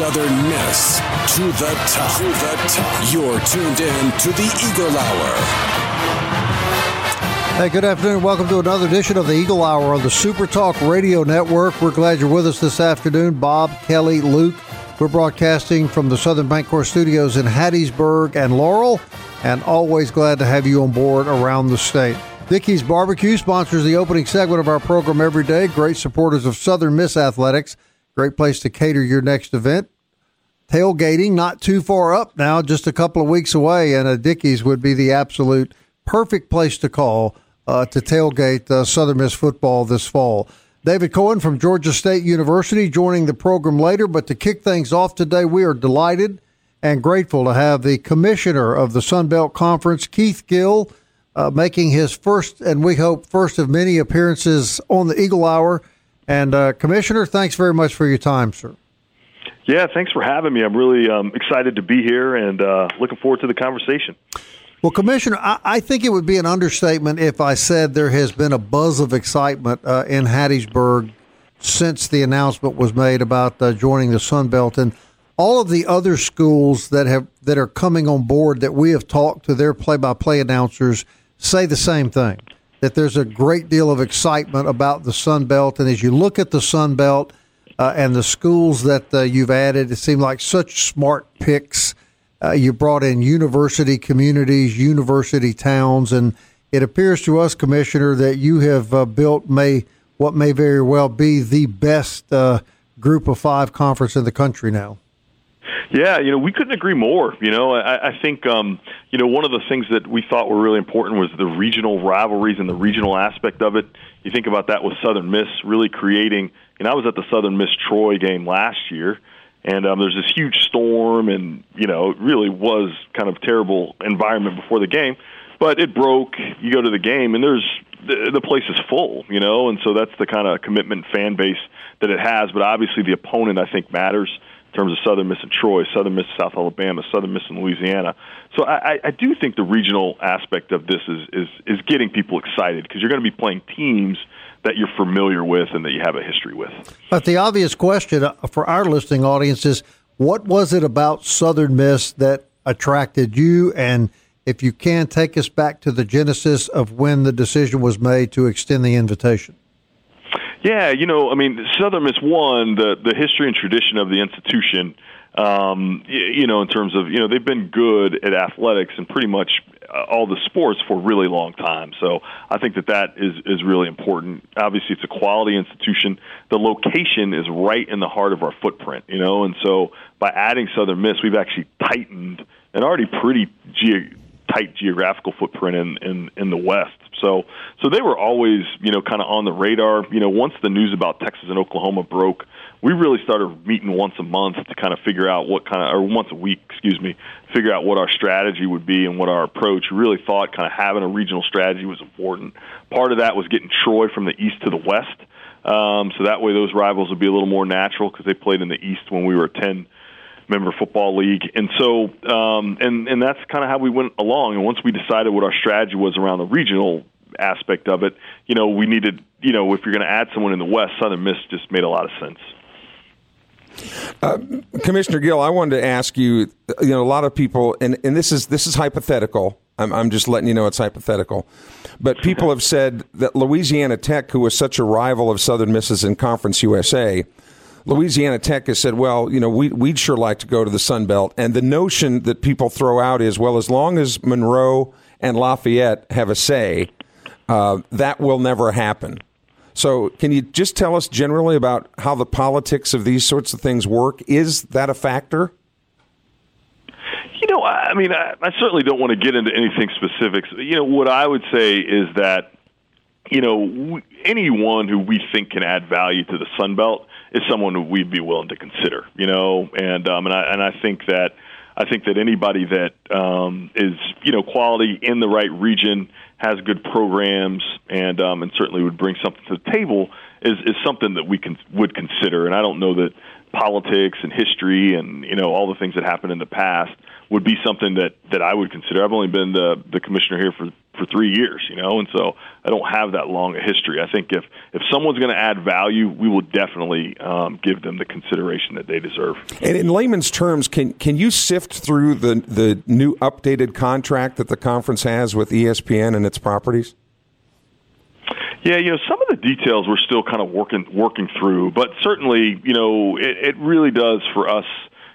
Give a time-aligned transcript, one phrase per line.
[0.00, 0.96] Southern Miss
[1.36, 2.16] to the top.
[2.16, 3.12] To the top.
[3.12, 5.34] You're tuned in to the Eagle Hour.
[7.58, 8.22] Hey, good afternoon.
[8.22, 11.78] Welcome to another edition of the Eagle Hour on the Super Talk Radio Network.
[11.82, 13.34] We're glad you're with us this afternoon.
[13.34, 14.54] Bob, Kelly, Luke.
[14.98, 19.02] We're broadcasting from the Southern Bancorp Studios in Hattiesburg and Laurel,
[19.44, 22.16] and always glad to have you on board around the state.
[22.48, 25.66] Dickey's Barbecue sponsors the opening segment of our program every day.
[25.66, 27.76] Great supporters of Southern Miss Athletics.
[28.16, 29.89] Great place to cater your next event.
[30.70, 34.62] Tailgating, not too far up now, just a couple of weeks away, and a Dickey's
[34.62, 37.34] would be the absolute perfect place to call
[37.66, 40.48] uh, to tailgate uh, Southern Miss football this fall.
[40.84, 45.16] David Cohen from Georgia State University joining the program later, but to kick things off
[45.16, 46.40] today, we are delighted
[46.82, 50.90] and grateful to have the commissioner of the Sun Belt Conference, Keith Gill,
[51.34, 55.82] uh, making his first and we hope first of many appearances on the Eagle Hour.
[56.28, 58.76] And uh, Commissioner, thanks very much for your time, sir.
[59.64, 60.62] Yeah, thanks for having me.
[60.62, 64.16] I'm really um, excited to be here and uh, looking forward to the conversation.
[64.82, 68.32] Well, Commissioner, I, I, think it would be an understatement if I said there has
[68.32, 71.12] been a buzz of excitement uh, in Hattiesburg
[71.58, 74.94] since the announcement was made about uh, joining the Sun Belt, and
[75.36, 79.06] all of the other schools that have that are coming on board that we have
[79.06, 81.04] talked to their play-by-play announcers
[81.36, 82.38] say the same thing
[82.80, 85.78] that there's a great deal of excitement about the Sun Belt.
[85.78, 87.32] And as you look at the Sun Belt
[87.80, 91.94] uh, and the schools that uh, you've added, it seemed like such smart picks.
[92.44, 96.34] Uh, you brought in university communities, university towns, and
[96.72, 99.86] it appears to us, Commissioner, that you have uh, built may
[100.18, 102.60] what may very well be the best uh,
[103.00, 104.98] group of five conference in the country now.
[105.90, 107.34] Yeah, you know, we couldn't agree more.
[107.40, 108.78] You know, I, I think, um,
[109.10, 112.02] you know, one of the things that we thought were really important was the regional
[112.02, 113.86] rivalries and the regional aspect of it.
[114.22, 117.58] You think about that with Southern Miss really creating, and I was at the Southern
[117.58, 119.20] Miss Troy game last year,
[119.62, 123.94] and um, there's this huge storm, and, you know, it really was kind of terrible
[124.00, 125.16] environment before the game.
[125.60, 126.36] But it broke.
[126.62, 127.68] You go to the game, and there's
[128.00, 131.36] the, the place is full, you know, and so that's the kind of commitment fan
[131.36, 131.60] base
[132.00, 132.50] that it has.
[132.50, 134.30] But obviously, the opponent I think matters
[134.72, 138.14] in terms of Southern Miss and Troy, Southern Miss, South Alabama, Southern Miss and Louisiana.
[138.56, 142.40] So I, I do think the regional aspect of this is is, is getting people
[142.40, 144.16] excited because you're going to be playing teams
[144.64, 146.70] that you're familiar with and that you have a history with.
[147.10, 149.82] But the obvious question uh, for our listening audience is,
[150.16, 153.72] what was it about Southern Miss that attracted you?
[153.72, 154.10] And
[154.44, 158.32] if you can, take us back to the genesis of when the decision was made
[158.32, 159.56] to extend the invitation.
[160.62, 164.20] Yeah, you know, I mean, Southern Miss one the the history and tradition of the
[164.20, 164.94] institution.
[165.34, 169.28] Um, you know, in terms of you know they've been good at athletics and pretty
[169.28, 169.50] much
[169.88, 171.92] uh, all the sports for a really long time.
[172.00, 174.48] So I think that that is is really important.
[174.56, 176.18] Obviously, it's a quality institution.
[176.50, 179.04] The location is right in the heart of our footprint.
[179.06, 182.44] You know, and so by adding Southern Miss, we've actually tightened
[182.74, 184.16] an already pretty ge-
[184.52, 186.99] tight geographical footprint in, in in the West.
[187.20, 187.44] So
[187.82, 190.04] so they were always you know kind of on the radar.
[190.10, 192.44] You know, once the news about Texas and Oklahoma broke,
[192.82, 195.94] we really started meeting once a month to kind of figure out what kind of
[195.94, 197.16] or once a week, excuse me,
[197.54, 199.86] figure out what our strategy would be and what our approach.
[199.90, 202.54] We really thought kind of having a regional strategy was important.
[202.90, 205.18] Part of that was getting Troy from the east to the west.
[205.62, 208.62] Um, so that way those rivals would be a little more natural because they played
[208.62, 209.86] in the east when we were a 10
[210.50, 211.42] member football league.
[211.54, 214.54] And so, um, and, and that's kind of how we went along.
[214.54, 217.04] And once we decided what our strategy was around the regional
[217.38, 218.16] aspect of it,
[218.46, 220.92] you know, we needed, you know, if you're going to add someone in the West,
[221.00, 222.38] Southern Miss just made a lot of sense.
[224.22, 224.38] Uh,
[224.82, 226.50] Commissioner Gill, I wanted to ask you.
[226.80, 229.60] You know, a lot of people, and, and this is this is hypothetical.
[229.78, 231.46] I'm, I'm just letting you know it's hypothetical.
[232.00, 236.04] But people have said that Louisiana Tech, who was such a rival of Southern Misses
[236.04, 237.24] in Conference USA,
[237.86, 240.78] Louisiana Tech has said, well, you know, we, we'd sure like to go to the
[240.78, 241.32] Sun Belt.
[241.36, 246.06] And the notion that people throw out is, well, as long as Monroe and Lafayette
[246.10, 246.90] have a say,
[247.48, 249.18] uh, that will never happen.
[249.72, 253.60] So, can you just tell us generally about how the politics of these sorts of
[253.60, 254.20] things work?
[254.26, 255.52] Is that a factor?
[257.40, 260.48] You know, I mean, I, I certainly don't want to get into anything specifics.
[260.56, 262.52] You know, what I would say is that,
[263.30, 267.74] you know, anyone who we think can add value to the Sun Belt is someone
[267.74, 269.06] who we'd be willing to consider.
[269.14, 271.30] You know, and um, and I and I think that
[271.76, 276.56] I think that anybody that um, is you know quality in the right region has
[276.64, 280.10] good programs and um, and certainly would bring something to the table
[280.42, 282.46] is is something that we can would consider.
[282.46, 283.10] And I don't know that
[283.52, 286.92] politics and history and you know all the things that happened in the past
[287.30, 289.04] would be something that that I would consider.
[289.04, 292.32] I've only been the the commissioner here for for three years, you know, and so
[292.64, 294.00] I don't have that long a history.
[294.02, 297.98] I think if if someone's going to add value, we will definitely um, give them
[297.98, 299.36] the consideration that they deserve.
[299.62, 304.48] And in layman's terms, can can you sift through the the new updated contract that
[304.48, 306.94] the conference has with ESPN and its properties?
[308.62, 311.90] Yeah, you know, some of the details we're still kind of working working through, but
[312.02, 314.66] certainly, you know, it, it really does for us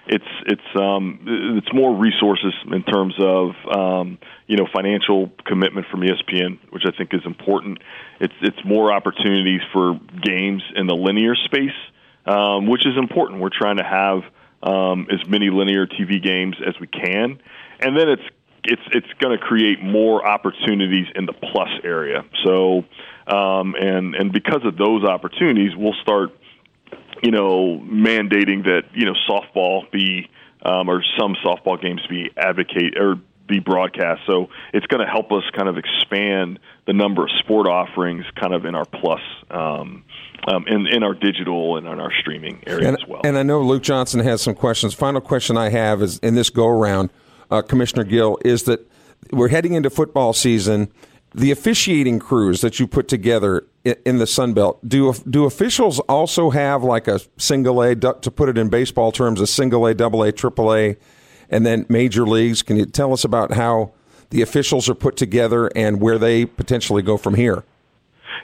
[0.06, 1.20] it's it's um,
[1.58, 6.96] it's more resources in terms of um, you know financial commitment from ESPN, which I
[6.96, 7.78] think is important.
[8.20, 11.76] It's it's more opportunities for games in the linear space,
[12.24, 13.40] um, which is important.
[13.40, 14.22] We're trying to have
[14.62, 17.40] um, as many linear TV games as we can,
[17.80, 18.22] and then it's
[18.64, 22.24] it's it's going to create more opportunities in the plus area.
[22.44, 22.84] So,
[23.26, 26.30] um, and and because of those opportunities, we'll start
[27.22, 30.28] you know, mandating that you know softball be
[30.62, 33.16] um, or some softball games be advocate or
[33.46, 34.22] be broadcast.
[34.26, 38.52] So it's going to help us kind of expand the number of sport offerings, kind
[38.52, 39.20] of in our plus,
[39.50, 40.04] um,
[40.48, 43.20] um, in in our digital and in our streaming area and, as well.
[43.24, 44.94] And I know Luke Johnson has some questions.
[44.94, 47.10] Final question I have is in this go around,
[47.50, 48.88] uh, Commissioner Gill, is that
[49.32, 50.90] we're heading into football season
[51.36, 56.50] the officiating crews that you put together in the Sun Belt, do do officials also
[56.50, 60.22] have like a single A to put it in baseball terms, a single A, double
[60.22, 60.96] A, triple A,
[61.50, 62.62] and then major leagues?
[62.62, 63.92] Can you tell us about how
[64.30, 67.64] the officials are put together and where they potentially go from here?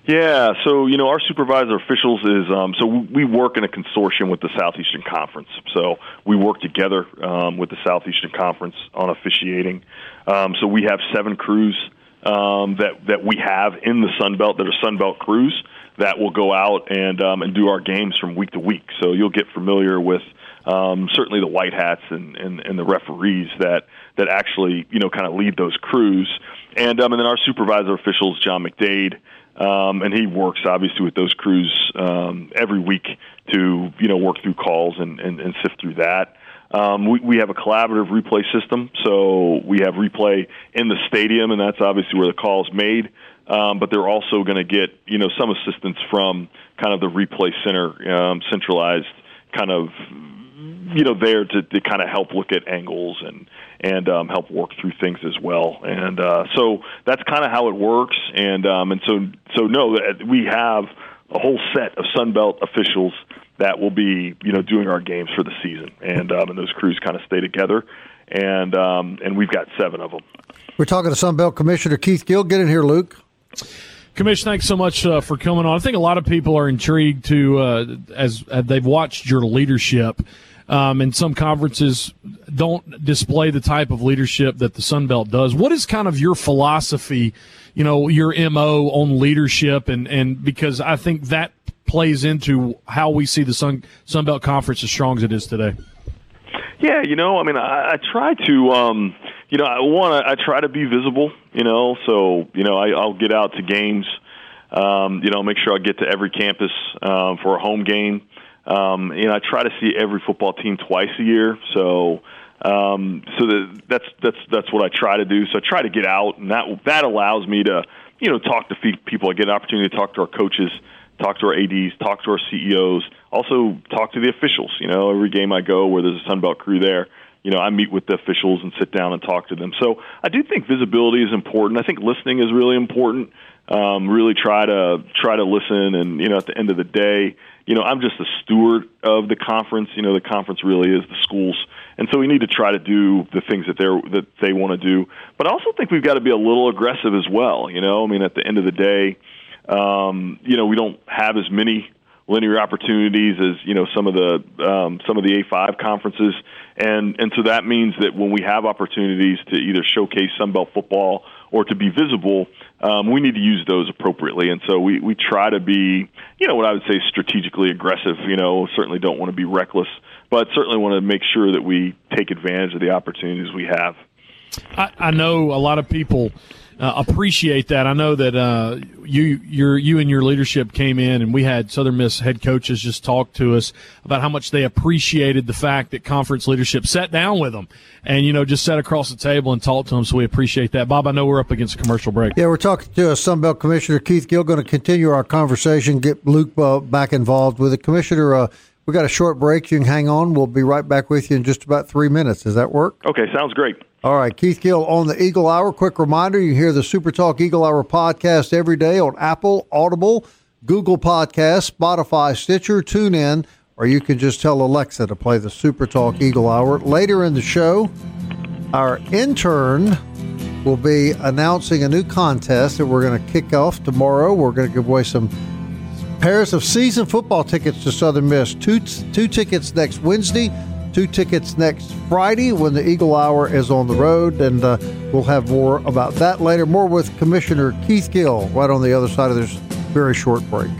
[0.07, 4.31] Yeah, so you know our supervisor officials is um, so we work in a consortium
[4.31, 5.49] with the Southeastern Conference.
[5.73, 5.97] So
[6.27, 9.83] we work together um, with the Southeastern Conference on officiating.
[10.27, 11.77] Um, so we have seven crews
[12.23, 15.55] um, that that we have in the Sun Belt that are Sun Belt crews
[15.99, 18.85] that will go out and um, and do our games from week to week.
[19.01, 20.23] So you'll get familiar with
[20.65, 23.87] um, certainly the white hats and, and, and the referees that
[24.17, 26.29] that actually you know kind of lead those crews,
[26.77, 29.19] and um, and then our supervisor officials John McDade.
[29.55, 33.07] Um, and he works obviously with those crews um, every week
[33.53, 36.37] to you know work through calls and, and, and sift through that.
[36.73, 41.51] Um, we, we have a collaborative replay system, so we have replay in the stadium,
[41.51, 43.11] and that's obviously where the call is made.
[43.47, 46.49] Um, but they're also going to get you know some assistance from
[46.83, 49.07] kind of the replay center, um, centralized
[49.55, 49.89] kind of
[50.95, 53.49] you know there to, to kind of help look at angles and
[53.81, 55.81] and um, help work through things as well.
[55.83, 58.17] And uh, so that's kind of how it works.
[58.35, 59.19] And um, and so
[59.57, 59.97] so no,
[60.27, 60.85] we have
[61.35, 63.13] a whole set of Sunbelt officials
[63.59, 66.73] that will be you know doing our games for the season, and um, and those
[66.77, 67.85] crews kind of stay together,
[68.29, 70.21] and um, and we've got seven of them.
[70.79, 72.45] We're talking to Sunbelt Commissioner Keith Gill.
[72.45, 73.19] Get in here, Luke.
[74.15, 75.75] Commissioner, thanks so much uh, for coming on.
[75.75, 79.41] I think a lot of people are intrigued to uh, as uh, they've watched your
[79.41, 80.21] leadership.
[80.73, 82.15] Um, and some conferences
[82.55, 85.55] don't display the type of leadership that the Sun Belt does.
[85.55, 87.35] What is kind of your philosophy,
[87.75, 89.91] you know, your MO on leadership?
[89.91, 91.53] And, and because I think that
[91.87, 95.47] plays into how we see the Sun Sun Belt Conference as strong as it is
[95.47, 95.77] today.
[96.81, 99.15] Yeah, you know, I mean, I, I try to, um,
[99.51, 102.79] you know, I want to, I try to be visible, you know, so you know,
[102.79, 104.07] I, I'll get out to games,
[104.71, 108.23] um, you know, make sure I get to every campus um, for a home game.
[108.67, 112.21] Um, you know, I try to see every football team twice a year, so
[112.65, 115.47] um, so that, that's that's that's what I try to do.
[115.47, 117.83] So I try to get out, and that that allows me to,
[118.21, 119.31] you know, talk to people.
[119.31, 120.71] I get an opportunity to talk to our coaches
[121.21, 124.75] talk to our ads, talk to our CEOs, also talk to the officials.
[124.81, 127.07] You know, every game I go where there's a Sunbelt crew there,
[127.43, 129.73] you know, I meet with the officials and sit down and talk to them.
[129.81, 131.81] So I do think visibility is important.
[131.81, 133.33] I think listening is really important.
[133.73, 135.95] Um, really try to try to listen.
[135.95, 137.37] And you know, at the end of the day,
[137.67, 139.89] you know, I'm just a steward of the conference.
[139.97, 141.57] You know, the conference really is the schools,
[141.97, 144.79] and so we need to try to do the things that they're that they want
[144.81, 145.07] to do.
[145.39, 147.71] But I also think we've got to be a little aggressive as well.
[147.71, 149.17] You know, I mean, at the end of the day,
[149.69, 151.89] um, you know, we don't have as many
[152.29, 156.35] linear opportunities as you know some of the um, some of the A5 conferences,
[156.77, 161.25] and and so that means that when we have opportunities to either showcase Sunbelt football
[161.53, 162.47] or to be visible,
[162.81, 164.49] um, we need to use those appropriately.
[164.49, 168.17] And so we we try to be you know what I would say strategically aggressive.
[168.27, 169.89] You know, certainly don't want to be reckless,
[170.31, 173.95] but certainly want to make sure that we take advantage of the opportunities we have.
[174.77, 176.33] I, I know a lot of people
[176.83, 177.87] uh, appreciate that.
[177.87, 181.71] I know that uh, you your you and your leadership came in, and we had
[181.71, 183.73] Southern Miss head coaches just talk to us
[184.05, 187.69] about how much they appreciated the fact that conference leadership sat down with them
[188.05, 190.05] and you know just sat across the table and talked to them.
[190.05, 191.07] So we appreciate that, Bob.
[191.07, 192.33] I know we're up against a commercial break.
[192.37, 194.43] Yeah, we're talking to uh, Sunbelt Commissioner Keith Gill.
[194.43, 197.85] Going to continue our conversation, get Luke uh, back involved with it.
[197.85, 198.49] Commissioner, uh,
[198.87, 199.71] we got a short break.
[199.71, 200.35] You can hang on.
[200.35, 202.43] We'll be right back with you in just about three minutes.
[202.43, 202.97] Does that work?
[203.07, 203.77] Okay, sounds great.
[204.05, 205.73] All right, Keith Gill on the Eagle Hour.
[205.73, 210.27] Quick reminder you hear the Super Talk Eagle Hour podcast every day on Apple, Audible,
[210.65, 215.87] Google Podcasts, Spotify, Stitcher, TuneIn, or you can just tell Alexa to play the Super
[215.87, 216.81] Talk Eagle Hour.
[216.81, 217.89] Later in the show,
[218.75, 219.97] our intern
[220.65, 224.35] will be announcing a new contest that we're going to kick off tomorrow.
[224.35, 225.29] We're going to give away some
[226.21, 228.55] pairs of season football tickets to Southern Miss.
[228.55, 230.51] Two, two tickets next Wednesday
[230.93, 234.77] Two tickets next Friday when the Eagle Hour is on the road, and uh,
[235.13, 236.67] we'll have more about that later.
[236.67, 239.53] More with Commissioner Keith Gill right on the other side of this
[239.95, 240.71] very short break.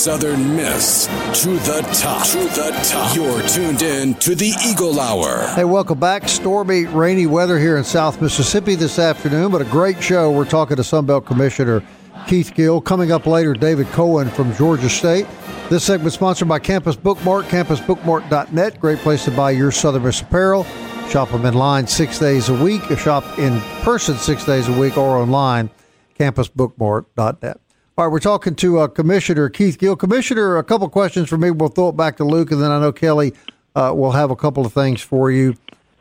[0.00, 1.08] Southern Miss
[1.42, 2.26] to the top.
[2.28, 3.14] To the top.
[3.14, 5.46] You're tuned in to the Eagle Hour.
[5.48, 6.26] Hey, welcome back.
[6.26, 10.32] Stormy, rainy weather here in South Mississippi this afternoon, but a great show.
[10.32, 11.82] We're talking to Sunbelt Commissioner
[12.26, 12.80] Keith Gill.
[12.80, 15.26] Coming up later, David Cohen from Georgia State.
[15.68, 18.80] This segment sponsored by Campus Bookmart, campusbookmart.net.
[18.80, 20.64] Great place to buy your Southern Miss apparel.
[21.10, 24.96] Shop them in line six days a week, shop in person six days a week,
[24.96, 25.68] or online,
[26.18, 27.60] campusbookmart.net.
[28.00, 29.94] All right, we're talking to uh, Commissioner Keith Gill.
[29.94, 31.50] Commissioner, a couple questions for me.
[31.50, 33.34] We'll throw it back to Luke, and then I know Kelly
[33.74, 35.54] uh, will have a couple of things for you.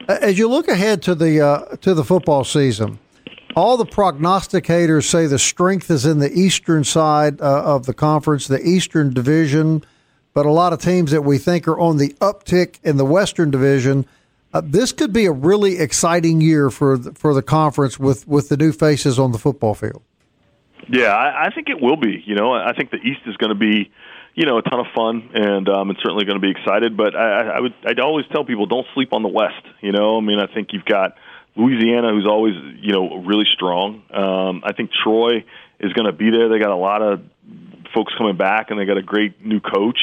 [0.07, 2.99] As you look ahead to the uh, to the football season,
[3.53, 8.47] all the prognosticators say the strength is in the eastern side uh, of the conference,
[8.47, 9.83] the Eastern Division,
[10.33, 13.51] but a lot of teams that we think are on the uptick in the Western
[13.51, 14.05] Division.
[14.53, 18.47] Uh, this could be a really exciting year for the, for the conference with, with
[18.47, 20.01] the new faces on the football field.
[20.87, 22.23] Yeah, I, I think it will be.
[22.25, 23.91] You know, I think the East is going to be,
[24.35, 26.95] you know, a ton of fun, and um, it's certainly going to be excited.
[26.95, 29.65] But I, I would, I'd always tell people, don't sleep on the West.
[29.81, 31.15] You know, I mean, I think you've got
[31.55, 34.03] Louisiana, who's always, you know, really strong.
[34.13, 35.43] Um, I think Troy
[35.79, 36.49] is going to be there.
[36.49, 37.21] They got a lot of
[37.93, 39.99] folks coming back, and they got a great new coach.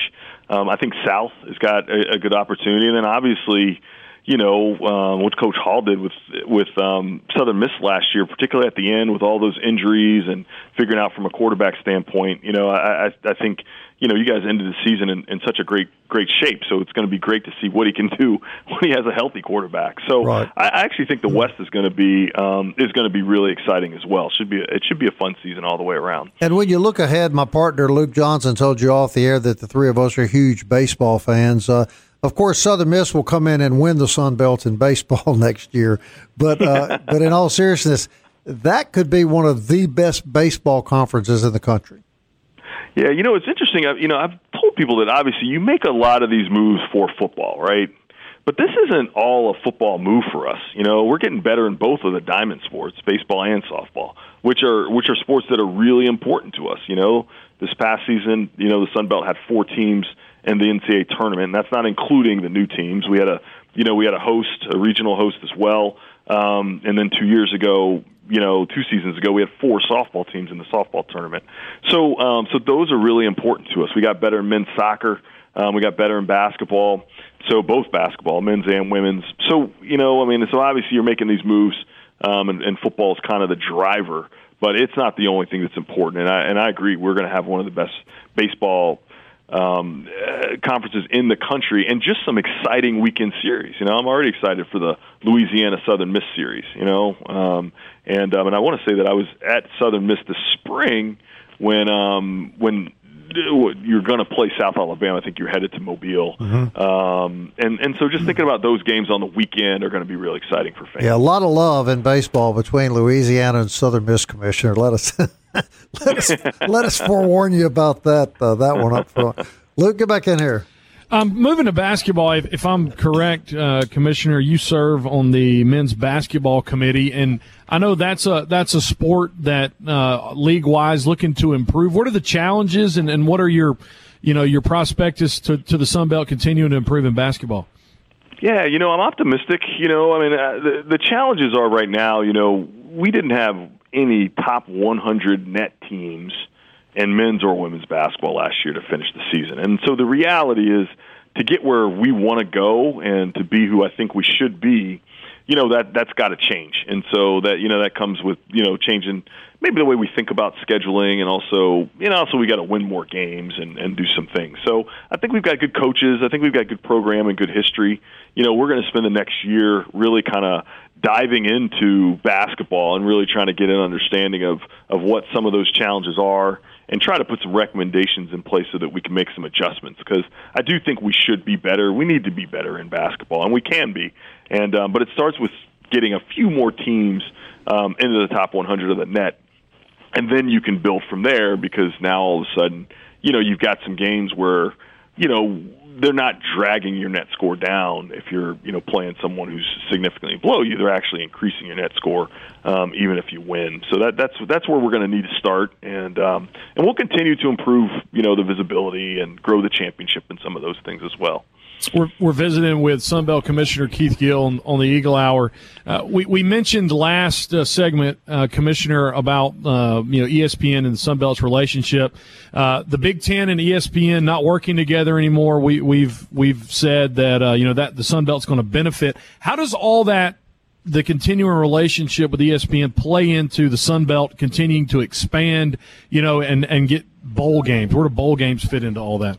[0.48, 3.80] Um, I think South has got a, a good opportunity, and then obviously
[4.26, 6.12] you know um, what Coach Hall did with
[6.46, 10.44] with um, Southern Miss last year, particularly at the end with all those injuries and
[10.76, 12.42] figuring out from a quarterback standpoint.
[12.42, 13.60] You know, I, I, I think
[14.00, 16.80] you know you guys ended the season in, in such a great great shape, so
[16.80, 19.12] it's going to be great to see what he can do when he has a
[19.12, 19.98] healthy quarterback.
[20.08, 20.50] So right.
[20.56, 23.22] I, I actually think the West is going to be um, is going to be
[23.22, 24.30] really exciting as well.
[24.30, 26.32] Should be it should be a fun season all the way around.
[26.40, 29.60] And when you look ahead, my partner Luke Johnson told you off the air that
[29.60, 31.68] the three of us are huge baseball fans.
[31.68, 31.86] Uh,
[32.26, 35.72] of course, Southern Miss will come in and win the Sun Belt in baseball next
[35.74, 36.00] year.
[36.36, 38.08] But uh, but in all seriousness,
[38.44, 42.02] that could be one of the best baseball conferences in the country.
[42.94, 43.86] Yeah, you know it's interesting.
[43.86, 46.80] I've, you know, I've told people that obviously you make a lot of these moves
[46.92, 47.88] for football, right?
[48.46, 50.60] But this isn't all a football move for us.
[50.74, 54.62] You know, we're getting better in both of the diamond sports, baseball and softball, which
[54.62, 56.78] are which are sports that are really important to us.
[56.86, 57.26] You know,
[57.60, 60.06] this past season, you know, the Sun Belt had four teams
[60.46, 61.46] and the NCAA tournament.
[61.46, 63.06] And that's not including the new teams.
[63.08, 63.40] We had a
[63.74, 65.98] you know we had a host, a regional host as well.
[66.28, 70.30] Um, and then two years ago, you know, two seasons ago, we had four softball
[70.32, 71.44] teams in the softball tournament.
[71.90, 73.90] So um, so those are really important to us.
[73.94, 75.20] We got better in men's soccer.
[75.54, 77.06] Um, we got better in basketball,
[77.48, 79.24] so both basketball, men's and women's.
[79.48, 81.76] So you know, I mean, so obviously you're making these moves,
[82.20, 84.28] um, and, and football is kind of the driver,
[84.60, 86.22] but it's not the only thing that's important.
[86.22, 87.94] And I and I agree, we're going to have one of the best
[88.36, 89.00] baseball
[89.48, 93.74] um, uh, conferences in the country, and just some exciting weekend series.
[93.78, 96.64] You know, I'm already excited for the Louisiana Southern Miss series.
[96.74, 97.72] You know, um,
[98.04, 101.18] and um, and I want to say that I was at Southern Miss this spring
[101.58, 102.92] when um, when
[103.36, 105.18] you're going to play South Alabama.
[105.18, 106.76] I think you're headed to Mobile, mm-hmm.
[106.80, 110.08] um, and and so just thinking about those games on the weekend are going to
[110.08, 111.04] be really exciting for fans.
[111.04, 114.74] Yeah, a lot of love in baseball between Louisiana and Southern Miss Commissioner.
[114.74, 115.18] Let us
[116.04, 116.30] let us
[116.68, 119.38] let us forewarn you about that uh, that one up front.
[119.76, 120.66] Luke, get back in here.
[121.08, 125.94] Um, moving to basketball, if, if I'm correct, uh, Commissioner, you serve on the men's
[125.94, 131.34] basketball committee, and I know that's a that's a sport that uh, league wise looking
[131.34, 131.94] to improve.
[131.94, 133.78] What are the challenges, and, and what are your
[134.20, 137.68] you know your prospectus to, to the Sun Belt continuing to improve in basketball?
[138.42, 139.62] Yeah, you know, I'm optimistic.
[139.78, 142.22] You know, I mean, uh, the, the challenges are right now.
[142.22, 143.56] You know, we didn't have
[143.92, 146.32] any top 100 net teams
[146.96, 149.58] in men's or women's basketball last year to finish the season.
[149.58, 150.88] And so the reality is
[151.36, 154.60] to get where we want to go and to be who I think we should
[154.60, 155.02] be,
[155.46, 156.74] you know that that's got to change.
[156.88, 159.22] And so that you know that comes with you know changing
[159.60, 162.64] maybe the way we think about scheduling and also you know also we got to
[162.64, 164.58] win more games and and do some things.
[164.66, 166.20] So I think we've got good coaches.
[166.24, 168.02] I think we've got good program and good history.
[168.34, 170.64] You know, we're going to spend the next year really kind of
[171.00, 175.52] diving into basketball and really trying to get an understanding of of what some of
[175.52, 179.14] those challenges are and try to put some recommendations in place so that we can
[179.14, 180.24] make some adjustments because
[180.54, 181.92] I do think we should be better.
[181.92, 184.14] We need to be better in basketball and we can be.
[184.50, 185.50] And um, but it starts with
[185.90, 187.22] getting a few more teams
[187.66, 189.40] um, into the top 100 of the net
[190.16, 192.86] and then you can build from there because now all of a sudden,
[193.20, 194.72] you know, you've got some games where,
[195.16, 195.62] you know,
[196.00, 200.36] they're not dragging your net score down if you're you know playing someone who's significantly
[200.36, 200.76] below you.
[200.76, 202.28] They're actually increasing your net score
[202.64, 203.82] um, even if you win.
[203.90, 206.94] So that that's that's where we're going to need to start, and um, and we'll
[206.94, 210.76] continue to improve you know the visibility and grow the championship and some of those
[210.84, 211.44] things as well.
[211.94, 215.52] We're, we're visiting with Sunbelt Commissioner Keith Gill on, on the Eagle Hour.
[215.86, 220.94] Uh, we, we mentioned last uh, segment, uh, Commissioner, about uh, you know ESPN and
[220.94, 222.14] the Sunbelt's relationship.
[222.52, 225.60] Uh, the Big Ten and ESPN not working together anymore.
[225.60, 229.16] We, we've we've said that uh, you know that the Sunbelt's going to benefit.
[229.38, 230.36] How does all that
[230.86, 235.76] the continuing relationship with ESPN play into the Sun Belt continuing to expand,
[236.08, 237.92] you know, and, and get bowl games?
[237.92, 239.38] Where do bowl games fit into all that?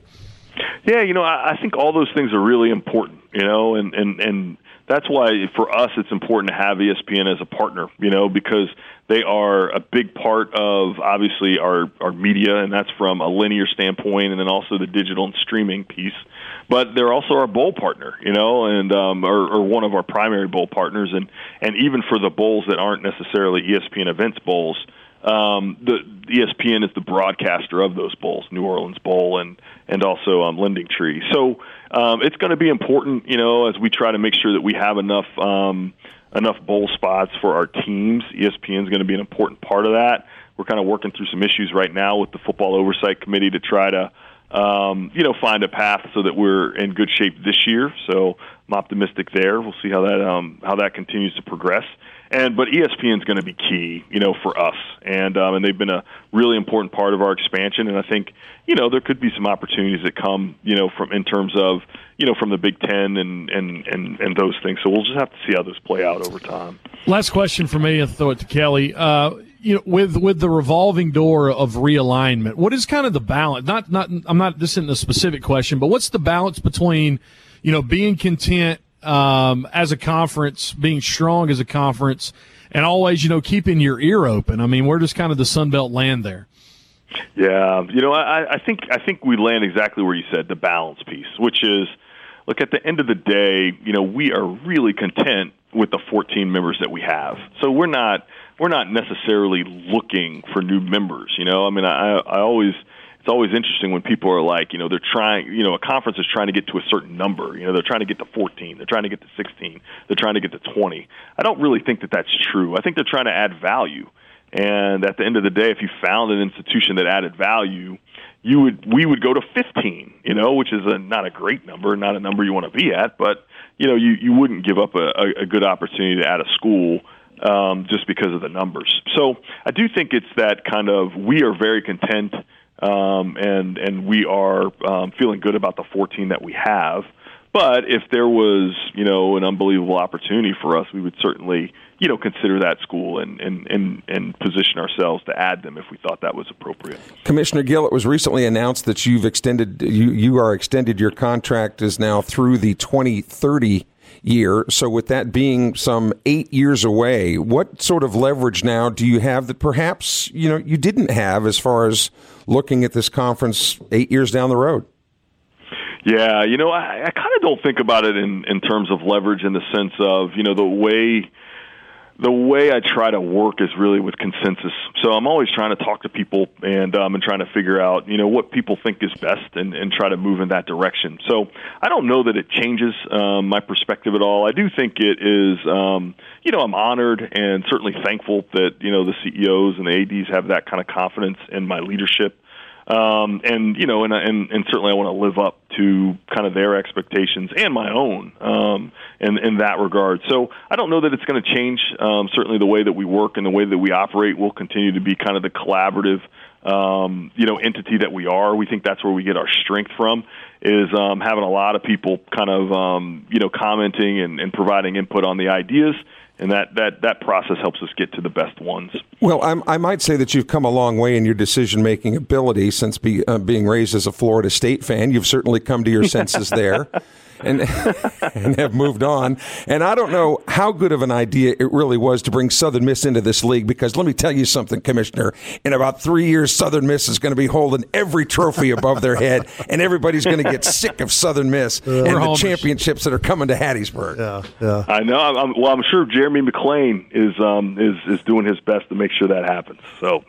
[0.87, 3.93] Yeah, you know, I, I think all those things are really important, you know, and,
[3.93, 8.09] and, and that's why for us it's important to have ESPN as a partner, you
[8.09, 8.69] know, because
[9.09, 13.67] they are a big part of obviously our, our media, and that's from a linear
[13.67, 16.15] standpoint, and then also the digital and streaming piece.
[16.69, 20.03] But they're also our bowl partner, you know, and um, or, or one of our
[20.03, 21.29] primary bowl partners, and
[21.61, 24.77] and even for the bowls that aren't necessarily ESPN events bowls,
[25.23, 25.99] um, the
[26.29, 30.87] ESPN is the broadcaster of those bowls, New Orleans Bowl and and also um, Lending
[30.87, 31.23] Tree.
[31.31, 31.59] So
[31.91, 34.61] um, it's going to be important, you know, as we try to make sure that
[34.61, 35.93] we have enough um,
[36.35, 38.23] enough bowl spots for our teams.
[38.33, 40.25] ESPN is going to be an important part of that.
[40.57, 43.59] We're kind of working through some issues right now with the football oversight committee to
[43.59, 44.11] try to
[44.51, 47.93] um, you know find a path so that we're in good shape this year.
[48.09, 49.61] So I'm optimistic there.
[49.61, 51.83] We'll see how that um, how that continues to progress.
[52.29, 55.63] And but ESPN is going to be key, you know, for us, and um, and
[55.63, 57.87] they've been a really important part of our expansion.
[57.87, 58.33] And I think
[58.65, 61.81] you know there could be some opportunities that come, you know, from in terms of
[62.17, 64.79] you know from the Big Ten and and and and those things.
[64.83, 66.79] So we'll just have to see how those play out over time.
[67.05, 68.93] Last question for me, and throw it to Kelly.
[68.93, 73.21] Uh, you know, with with the revolving door of realignment, what is kind of the
[73.21, 73.65] balance?
[73.65, 77.19] Not not I'm not this isn't a specific question, but what's the balance between
[77.61, 82.33] you know being content um, as a conference, being strong as a conference,
[82.71, 84.59] and always, you know, keeping your ear open.
[84.59, 86.47] I mean, we're just kind of the Sun Belt land there.
[87.35, 90.55] Yeah, you know, I, I think I think we land exactly where you said the
[90.55, 91.87] balance piece, which is,
[92.45, 95.99] look, at the end of the day, you know, we are really content with the
[96.09, 97.37] 14 members that we have.
[97.61, 98.27] So we're not
[98.59, 101.33] we're not necessarily looking for new members.
[101.37, 102.73] You know, I mean, I I always
[103.27, 106.17] it's always interesting when people are like, you know, they're trying, you know, a conference
[106.17, 107.57] is trying to get to a certain number.
[107.57, 110.15] You know, they're trying to get to 14, they're trying to get to 16, they're
[110.15, 111.09] trying to get to 20.
[111.37, 112.77] I don't really think that that's true.
[112.77, 114.07] I think they're trying to add value.
[114.53, 117.97] And at the end of the day, if you found an institution that added value,
[118.43, 121.65] you would we would go to 15, you know, which is a, not a great
[121.65, 123.45] number, not a number you want to be at, but
[123.77, 127.01] you know, you you wouldn't give up a, a good opportunity to add a school
[127.43, 129.01] um, just because of the numbers.
[129.17, 129.35] So
[129.65, 132.33] I do think it's that kind of we are very content
[132.81, 137.03] um, and and we are um, feeling good about the 14 that we have.
[137.53, 142.07] But if there was, you know, an unbelievable opportunity for us, we would certainly, you
[142.07, 145.97] know, consider that school and and and, and position ourselves to add them if we
[145.97, 146.99] thought that was appropriate.
[147.23, 151.81] Commissioner Gill, it was recently announced that you've extended you you are extended your contract
[151.81, 153.87] is now through the 2030
[154.21, 154.65] year.
[154.69, 159.19] So with that being some 8 years away, what sort of leverage now do you
[159.19, 162.11] have that perhaps, you know, you didn't have as far as
[162.47, 164.85] looking at this conference 8 years down the road?
[166.05, 169.01] Yeah, you know, I, I kind of don't think about it in in terms of
[169.01, 171.29] leverage in the sense of you know the way
[172.19, 174.71] the way I try to work is really with consensus.
[175.03, 178.07] So I'm always trying to talk to people and um, and trying to figure out
[178.07, 181.19] you know what people think is best and, and try to move in that direction.
[181.27, 181.47] So
[181.81, 184.47] I don't know that it changes um, my perspective at all.
[184.47, 186.15] I do think it is um,
[186.47, 190.29] you know I'm honored and certainly thankful that you know the CEOs and the ads
[190.33, 192.39] have that kind of confidence in my leadership
[192.87, 196.47] um, and you know, and, and and certainly I want to live up to kind
[196.47, 200.21] of their expectations and my own um, in in that regard.
[200.29, 201.81] So I don't know that it's going to change.
[201.99, 204.93] Um, certainly, the way that we work and the way that we operate will continue
[204.93, 206.21] to be kind of the collaborative,
[206.63, 208.55] um, you know, entity that we are.
[208.55, 210.23] We think that's where we get our strength from.
[210.61, 214.53] Is um, having a lot of people kind of um, you know commenting and, and
[214.53, 215.95] providing input on the ideas
[216.39, 218.91] and that, that, that process helps us get to the best ones.
[219.19, 222.15] Well, I'm, i might say that you've come a long way in your decision making
[222.15, 225.11] ability since be, uh, being raised as a Florida State fan.
[225.11, 226.87] You've certainly come to your senses there.
[227.41, 227.61] and
[228.35, 229.37] and have moved on.
[229.67, 232.85] And I don't know how good of an idea it really was to bring Southern
[232.85, 235.33] Miss into this league because let me tell you something, Commissioner.
[235.63, 239.15] In about three years, Southern Miss is going to be holding every trophy above their
[239.15, 242.39] head, and everybody's going to get sick of Southern Miss and the homers.
[242.39, 244.17] championships that are coming to Hattiesburg.
[244.17, 244.85] Yeah, yeah.
[244.87, 245.19] I know.
[245.19, 249.11] I'm, well, I'm sure Jeremy McClain is um, is is doing his best to make
[249.11, 249.79] sure that happens.
[249.99, 250.23] So.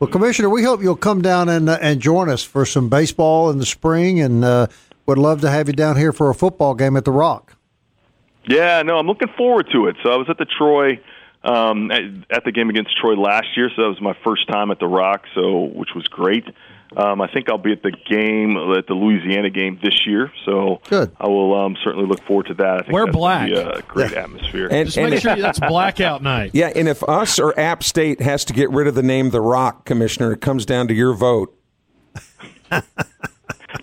[0.00, 3.50] Well, Commissioner, we hope you'll come down and uh, and join us for some baseball
[3.50, 4.66] in the spring, and uh,
[5.06, 7.56] would love to have you down here for a football game at the Rock.
[8.46, 9.96] Yeah, no, I'm looking forward to it.
[10.02, 11.00] So I was at the Troy
[11.42, 14.70] um, at, at the game against Troy last year, so that was my first time
[14.70, 16.44] at the Rock, so which was great.
[16.96, 20.80] Um, I think I'll be at the game at the Louisiana game this year, so
[20.88, 21.10] Good.
[21.18, 22.74] I will um, certainly look forward to that.
[22.74, 23.48] I think Wear black.
[23.48, 24.22] Be a great yeah.
[24.22, 24.68] atmosphere.
[24.70, 26.52] And, Just and make sure that's blackout night.
[26.54, 29.40] Yeah, and if us or App State has to get rid of the name The
[29.40, 31.58] Rock, Commissioner, it comes down to your vote.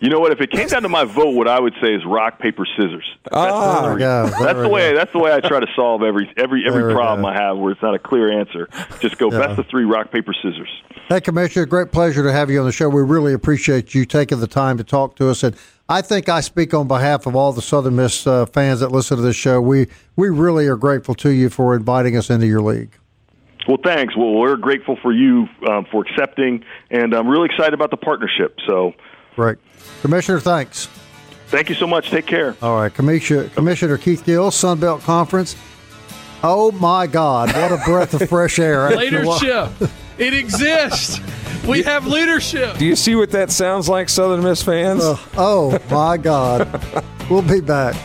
[0.01, 0.31] You know what?
[0.31, 3.05] If it came down to my vote, what I would say is rock paper scissors.
[3.23, 4.95] That's, ah, yeah, that's the way.
[4.95, 7.83] That's the way I try to solve every every every problem I have where it's
[7.83, 8.67] not a clear answer.
[8.99, 9.45] Just go yeah.
[9.45, 10.69] best of three, rock paper scissors.
[11.07, 12.89] Hey, Commissioner, great pleasure to have you on the show.
[12.89, 15.55] We really appreciate you taking the time to talk to us, and
[15.87, 19.17] I think I speak on behalf of all the Southern Miss uh, fans that listen
[19.17, 19.61] to this show.
[19.61, 19.85] We
[20.15, 22.89] we really are grateful to you for inviting us into your league.
[23.67, 24.17] Well, thanks.
[24.17, 28.57] Well, we're grateful for you um, for accepting, and I'm really excited about the partnership.
[28.67, 28.93] So,
[29.37, 29.57] right.
[30.01, 30.87] Commissioner, thanks.
[31.47, 32.09] Thank you so much.
[32.09, 32.55] Take care.
[32.61, 35.55] All right, Commissioner, Commissioner Keith Gill, Sunbelt Conference.
[36.43, 37.49] Oh my God!
[37.53, 38.89] What a breath of fresh air!
[38.95, 39.69] leadership,
[40.17, 41.19] it exists.
[41.67, 42.77] We have leadership.
[42.77, 45.03] Do you see what that sounds like, Southern Miss fans?
[45.03, 46.67] Uh, oh my God!
[47.29, 47.95] we'll be back.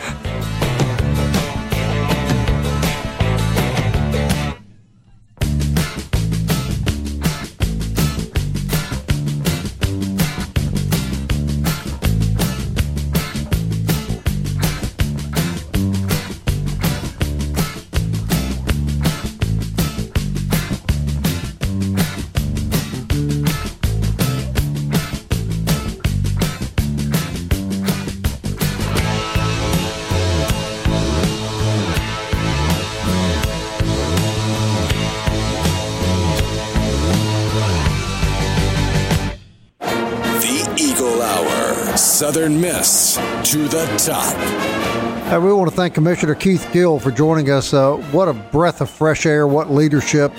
[43.52, 44.34] To the top.
[45.32, 47.72] Uh, we want to thank Commissioner Keith Gill for joining us.
[47.72, 49.46] Uh, what a breath of fresh air!
[49.46, 50.32] What leadership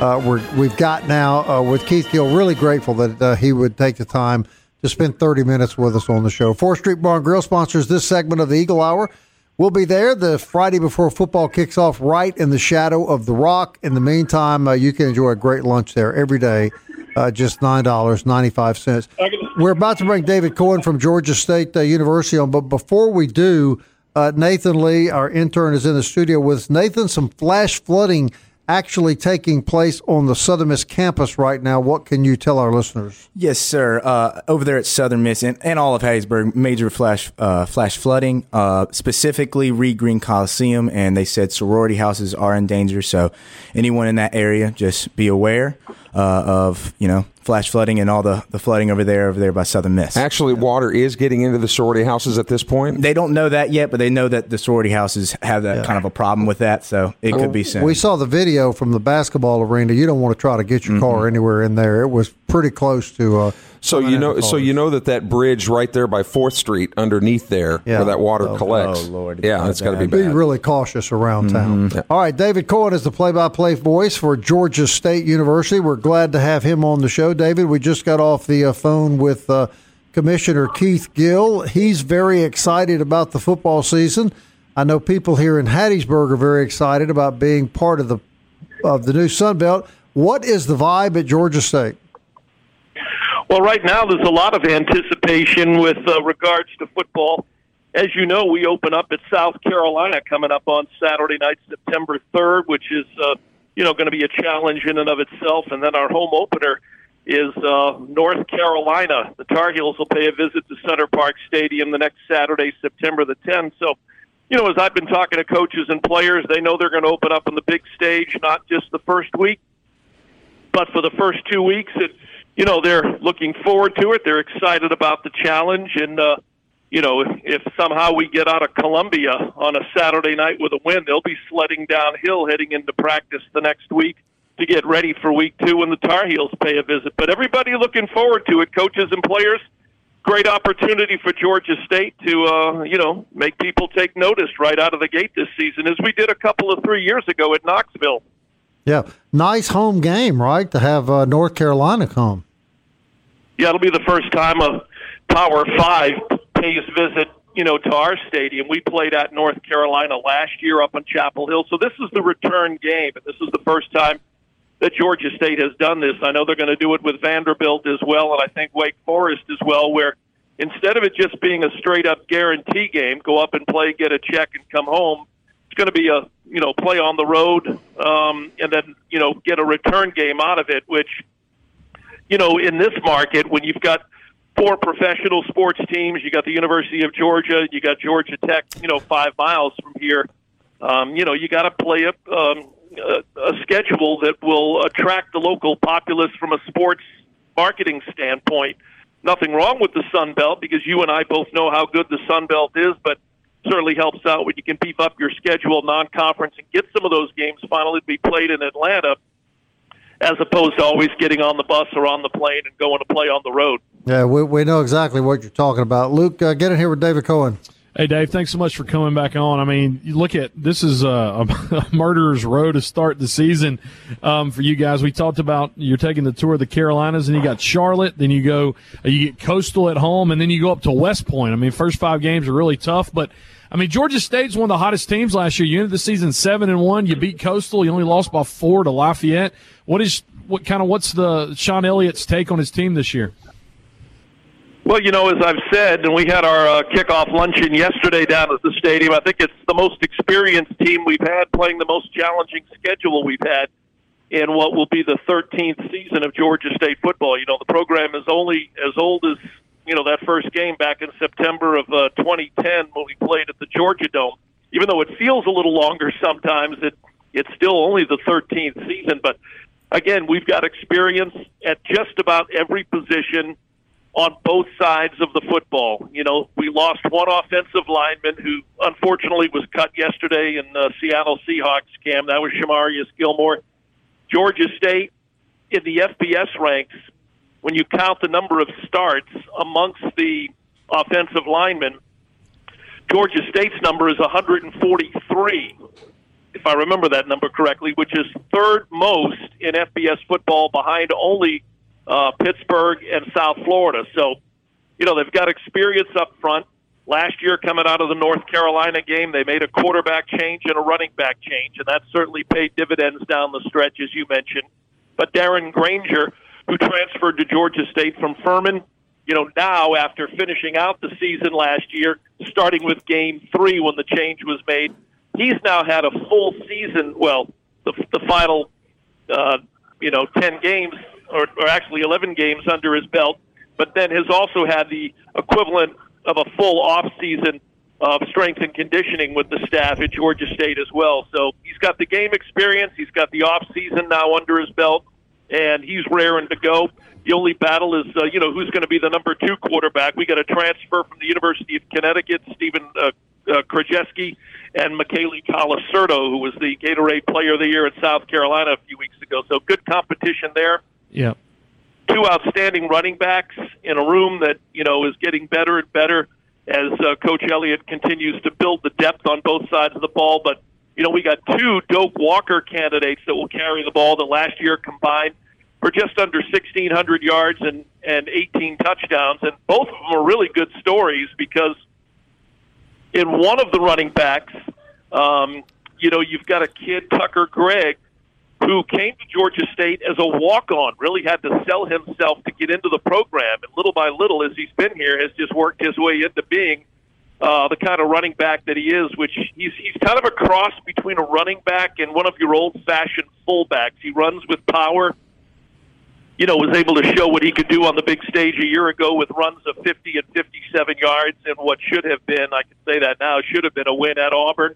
[0.00, 0.18] uh,
[0.56, 2.34] we have got now uh, with Keith Gill.
[2.34, 4.46] Really grateful that uh, he would take the time
[4.80, 6.54] to spend 30 minutes with us on the show.
[6.54, 9.10] Fourth Street Bar and Grill sponsors this segment of the Eagle Hour.
[9.58, 13.34] We'll be there the Friday before football kicks off, right in the shadow of the
[13.34, 13.78] Rock.
[13.82, 16.70] In the meantime, uh, you can enjoy a great lunch there every day
[17.16, 19.08] uh, just nine dollars ninety five cents.
[19.56, 23.26] We're about to bring David Cohen from Georgia State uh, University on, but before we
[23.26, 23.82] do,
[24.16, 27.08] uh, Nathan Lee, our intern, is in the studio with Nathan.
[27.08, 28.32] Some flash flooding
[28.68, 31.80] actually taking place on the Southern Miss campus right now.
[31.80, 33.28] What can you tell our listeners?
[33.36, 34.00] Yes, sir.
[34.02, 37.98] Uh, over there at Southern Miss and, and all of Hattiesburg, major flash uh, flash
[37.98, 43.02] flooding, uh, specifically Reed Green Coliseum, and they said sorority houses are in danger.
[43.02, 43.32] So
[43.74, 45.76] anyone in that area, just be aware
[46.14, 49.52] uh, of you know flash flooding and all the, the flooding over there over there
[49.52, 50.16] by Southern Miss.
[50.16, 53.02] Actually, water is getting into the sorority houses at this point.
[53.02, 55.84] They don't know that yet, but they know that the sorority houses have that yeah.
[55.84, 57.82] kind of a problem with that, so it well, could be soon.
[57.82, 59.92] We saw the video from the basketball arena.
[59.92, 61.04] You don't want to try to get your mm-hmm.
[61.04, 62.02] car anywhere in there.
[62.02, 63.40] It was pretty close to.
[63.40, 63.50] Uh,
[63.84, 67.48] so you know, so you know that that bridge right there by Fourth Street, underneath
[67.48, 67.98] there, yeah.
[67.98, 69.04] where that water oh, collects.
[69.04, 70.16] Oh Lord, yeah, it's got to be bad.
[70.16, 71.88] Be really cautious around mm-hmm.
[71.88, 71.90] town.
[71.94, 72.02] Yeah.
[72.08, 75.80] All right, David Cohen is the play-by-play voice for Georgia State University.
[75.80, 77.66] We're glad to have him on the show, David.
[77.66, 79.66] We just got off the uh, phone with uh,
[80.12, 81.62] Commissioner Keith Gill.
[81.62, 84.32] He's very excited about the football season.
[84.76, 88.18] I know people here in Hattiesburg are very excited about being part of the
[88.82, 89.88] of the new Sun Belt.
[90.14, 91.96] What is the vibe at Georgia State?
[93.48, 97.44] Well, right now there's a lot of anticipation with uh, regards to football.
[97.94, 102.18] As you know, we open up at South Carolina coming up on Saturday night, September
[102.34, 103.34] 3rd, which is uh,
[103.76, 105.66] you know going to be a challenge in and of itself.
[105.70, 106.80] And then our home opener
[107.26, 109.34] is uh, North Carolina.
[109.36, 113.24] The Tar Heels will pay a visit to Center Parc Stadium the next Saturday, September
[113.24, 113.72] the 10th.
[113.78, 113.94] So,
[114.50, 117.10] you know, as I've been talking to coaches and players, they know they're going to
[117.10, 119.60] open up on the big stage, not just the first week,
[120.72, 121.92] but for the first two weeks.
[121.96, 122.10] It
[122.56, 124.22] you know they're looking forward to it.
[124.24, 126.36] They're excited about the challenge, and uh,
[126.90, 130.72] you know if, if somehow we get out of Columbia on a Saturday night with
[130.72, 134.16] a win, they'll be sledding downhill heading into practice the next week
[134.58, 137.12] to get ready for week two when the Tar Heels pay a visit.
[137.16, 139.60] But everybody looking forward to it, coaches and players.
[140.22, 144.94] Great opportunity for Georgia State to, uh, you know, make people take notice right out
[144.94, 147.62] of the gate this season, as we did a couple of three years ago at
[147.64, 148.22] Knoxville.
[148.86, 150.70] Yeah, nice home game, right?
[150.70, 152.43] To have uh, North Carolina come.
[153.58, 154.84] Yeah, it'll be the first time a
[155.28, 156.12] Power Five
[156.54, 158.66] pays visit, you know, to our stadium.
[158.68, 162.22] We played at North Carolina last year up on Chapel Hill, so this is the
[162.22, 164.18] return game, and this is the first time
[164.80, 166.16] that Georgia State has done this.
[166.22, 168.96] I know they're going to do it with Vanderbilt as well, and I think Wake
[169.06, 170.16] Forest as well, where
[170.58, 174.12] instead of it just being a straight up guarantee game, go up and play, get
[174.12, 175.26] a check, and come home
[175.74, 177.66] it's going to be a you know play on the road
[177.98, 181.08] um, and then you know get a return game out of it, which
[182.28, 184.02] you know in this market when you've got
[184.56, 188.88] four professional sports teams, you got the University of Georgia, you got Georgia Tech, you
[188.88, 190.26] know five miles from here.
[190.80, 195.32] Um, you know you got to play a, um, a, a schedule that will attract
[195.32, 197.02] the local populace from a sports
[197.56, 198.76] marketing standpoint.
[199.22, 202.18] Nothing wrong with the Sun Belt because you and I both know how good the
[202.28, 203.18] Sun Belt is, but
[203.66, 207.10] certainly helps out when you can beef up your schedule non-conference and get some of
[207.10, 209.16] those games finally to be played in Atlanta
[210.20, 213.14] as opposed to always getting on the bus or on the plane and going to
[213.14, 213.80] play on the road.
[214.06, 216.12] Yeah, we, we know exactly what you're talking about.
[216.12, 217.58] Luke, uh, get in here with David Cohen.
[217.96, 219.60] Hey, Dave, thanks so much for coming back on.
[219.60, 223.78] I mean, you look at this is a, a murderer's row to start the season
[224.20, 225.00] um, for you guys.
[225.00, 228.32] We talked about you're taking the tour of the Carolinas, and you got Charlotte, then
[228.32, 228.74] you go,
[229.04, 231.52] you get Coastal at home, and then you go up to West Point.
[231.52, 233.30] I mean, first five games are really tough, but
[233.74, 235.66] I mean, Georgia State's one of the hottest teams last year.
[235.66, 237.06] You ended the season seven and one.
[237.06, 237.84] You beat Coastal.
[237.84, 239.52] You only lost by four to Lafayette.
[239.84, 243.32] What is what kind of what's the Shawn Elliott's take on his team this year?
[244.84, 248.54] Well, you know, as I've said, and we had our uh, kickoff luncheon yesterday down
[248.54, 249.12] at the stadium.
[249.12, 253.42] I think it's the most experienced team we've had, playing the most challenging schedule we've
[253.42, 253.70] had
[254.30, 257.36] in what will be the 13th season of Georgia State football.
[257.36, 259.36] You know, the program is only as old as
[259.86, 263.58] you know that first game back in September of uh, 2010 when we played at
[263.58, 264.36] the Georgia Dome.
[264.72, 266.96] Even though it feels a little longer sometimes, it
[267.32, 269.20] it's still only the 13th season.
[269.22, 269.38] But
[269.90, 271.34] again, we've got experience
[271.66, 273.56] at just about every position
[274.14, 276.08] on both sides of the football.
[276.12, 281.38] You know, we lost one offensive lineman who unfortunately was cut yesterday in the Seattle
[281.48, 282.26] Seahawks cam.
[282.26, 283.58] That was Shamarious Gilmore.
[284.32, 285.12] Georgia State
[285.70, 286.94] in the FBS ranks
[287.64, 290.50] when you count the number of starts amongst the
[290.90, 291.98] offensive linemen,
[293.10, 295.78] Georgia State's number is 143,
[296.52, 301.64] if I remember that number correctly, which is third most in FBS football behind only
[302.06, 304.04] uh, Pittsburgh and South Florida.
[304.14, 304.34] So,
[304.98, 306.66] you know, they've got experience up front.
[307.06, 310.76] Last year, coming out of the North Carolina game, they made a quarterback change and
[310.76, 314.68] a running back change, and that certainly paid dividends down the stretch, as you mentioned.
[315.16, 316.34] But Darren Grainger,
[316.66, 318.82] who transferred to Georgia State from Furman.
[319.26, 323.94] You know, now after finishing out the season last year, starting with game three when
[323.96, 324.94] the change was made,
[325.36, 327.14] he's now had a full season.
[327.16, 327.52] Well,
[327.84, 328.70] the, the final,
[329.30, 329.58] uh,
[330.00, 330.94] you know, 10 games,
[331.30, 333.38] or, or actually 11 games under his belt,
[333.78, 335.96] but then has also had the equivalent
[336.26, 337.60] of a full off season
[338.00, 341.26] of strength and conditioning with the staff at Georgia State as well.
[341.34, 345.04] So he's got the game experience, he's got the off season now under his belt
[345.50, 346.88] and he's raring to go.
[347.24, 350.14] The only battle is, uh, you know, who's going to be the number two quarterback.
[350.16, 353.12] We got a transfer from the University of Connecticut, Stephen uh,
[353.48, 354.36] uh, Krajewski,
[354.74, 358.76] and Mikele Colasurdo, who was the Gatorade Player of the Year in South Carolina a
[358.86, 359.42] few weeks ago.
[359.48, 360.82] So good competition there.
[361.10, 361.34] Yeah.
[362.08, 366.28] Two outstanding running backs in a room that you know is getting better and better
[366.68, 370.42] as uh, Coach Elliott continues to build the depth on both sides of the ball.
[370.44, 370.62] But
[370.96, 374.60] you know we got two Doak Walker candidates that will carry the ball that last
[374.60, 375.34] year combined
[375.80, 380.48] for just under 1,600 yards and and 18 touchdowns, and both of them are really
[380.52, 381.76] good stories because
[383.12, 384.52] in one of the running backs,
[385.12, 385.62] um,
[385.98, 387.96] you know, you've got a kid Tucker Gregg
[388.60, 392.70] who came to Georgia State as a walk-on, really had to sell himself to get
[392.70, 395.96] into the program, and little by little, as he's been here, has just worked his
[395.98, 396.84] way into being
[397.40, 399.10] uh, the kind of running back that he is.
[399.16, 402.54] Which he's he's kind of a cross between a running back and one of your
[402.54, 403.98] old-fashioned fullbacks.
[404.00, 405.14] He runs with power.
[406.36, 408.66] You know, was able to show what he could do on the big stage a
[408.66, 412.62] year ago with runs of 50 and 57 yards, and what should have been, I
[412.62, 414.74] can say that now, should have been a win at Auburn.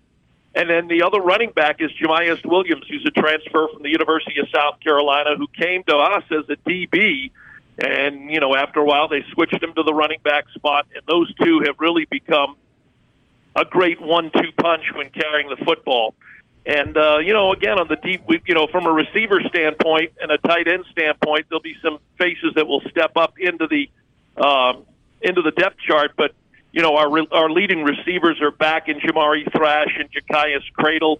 [0.54, 4.40] And then the other running back is Jamyest Williams, who's a transfer from the University
[4.40, 7.30] of South Carolina, who came to us as a DB.
[7.78, 10.86] And, you know, after a while, they switched him to the running back spot.
[10.94, 12.56] And those two have really become
[13.54, 16.14] a great one two punch when carrying the football.
[16.66, 20.30] And, uh, you know, again, on the deep, you know, from a receiver standpoint and
[20.30, 23.88] a tight end standpoint, there'll be some faces that will step up into the,
[24.42, 24.84] um,
[25.22, 26.12] into the depth chart.
[26.16, 26.32] But,
[26.70, 31.18] you know, our our leading receivers are back in Jamari Thrash and Ja'Cyais Credle,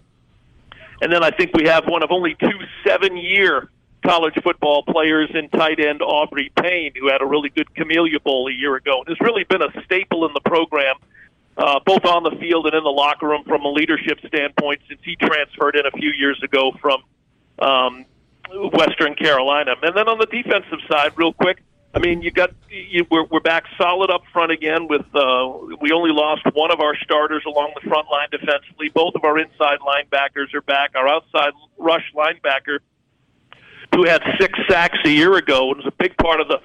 [1.00, 3.70] and then I think we have one of only two seven-year
[4.08, 8.48] college football players in tight end Aubrey Payne, who had a really good Camellia Bowl
[8.48, 10.96] a year ago, and has really been a staple in the program,
[11.58, 15.00] uh, both on the field and in the locker room from a leadership standpoint since
[15.04, 17.02] he transferred in a few years ago from
[17.58, 18.06] um,
[18.72, 19.74] Western Carolina.
[19.82, 21.62] And then on the defensive side, real quick,
[21.94, 24.88] I mean, you got you, we're we're back solid up front again.
[24.88, 28.88] With uh, we only lost one of our starters along the front line defensively.
[28.88, 30.92] Both of our inside linebackers are back.
[30.94, 32.78] Our outside rush linebacker,
[33.98, 36.60] who had six sacks a year ago, and was a big part of the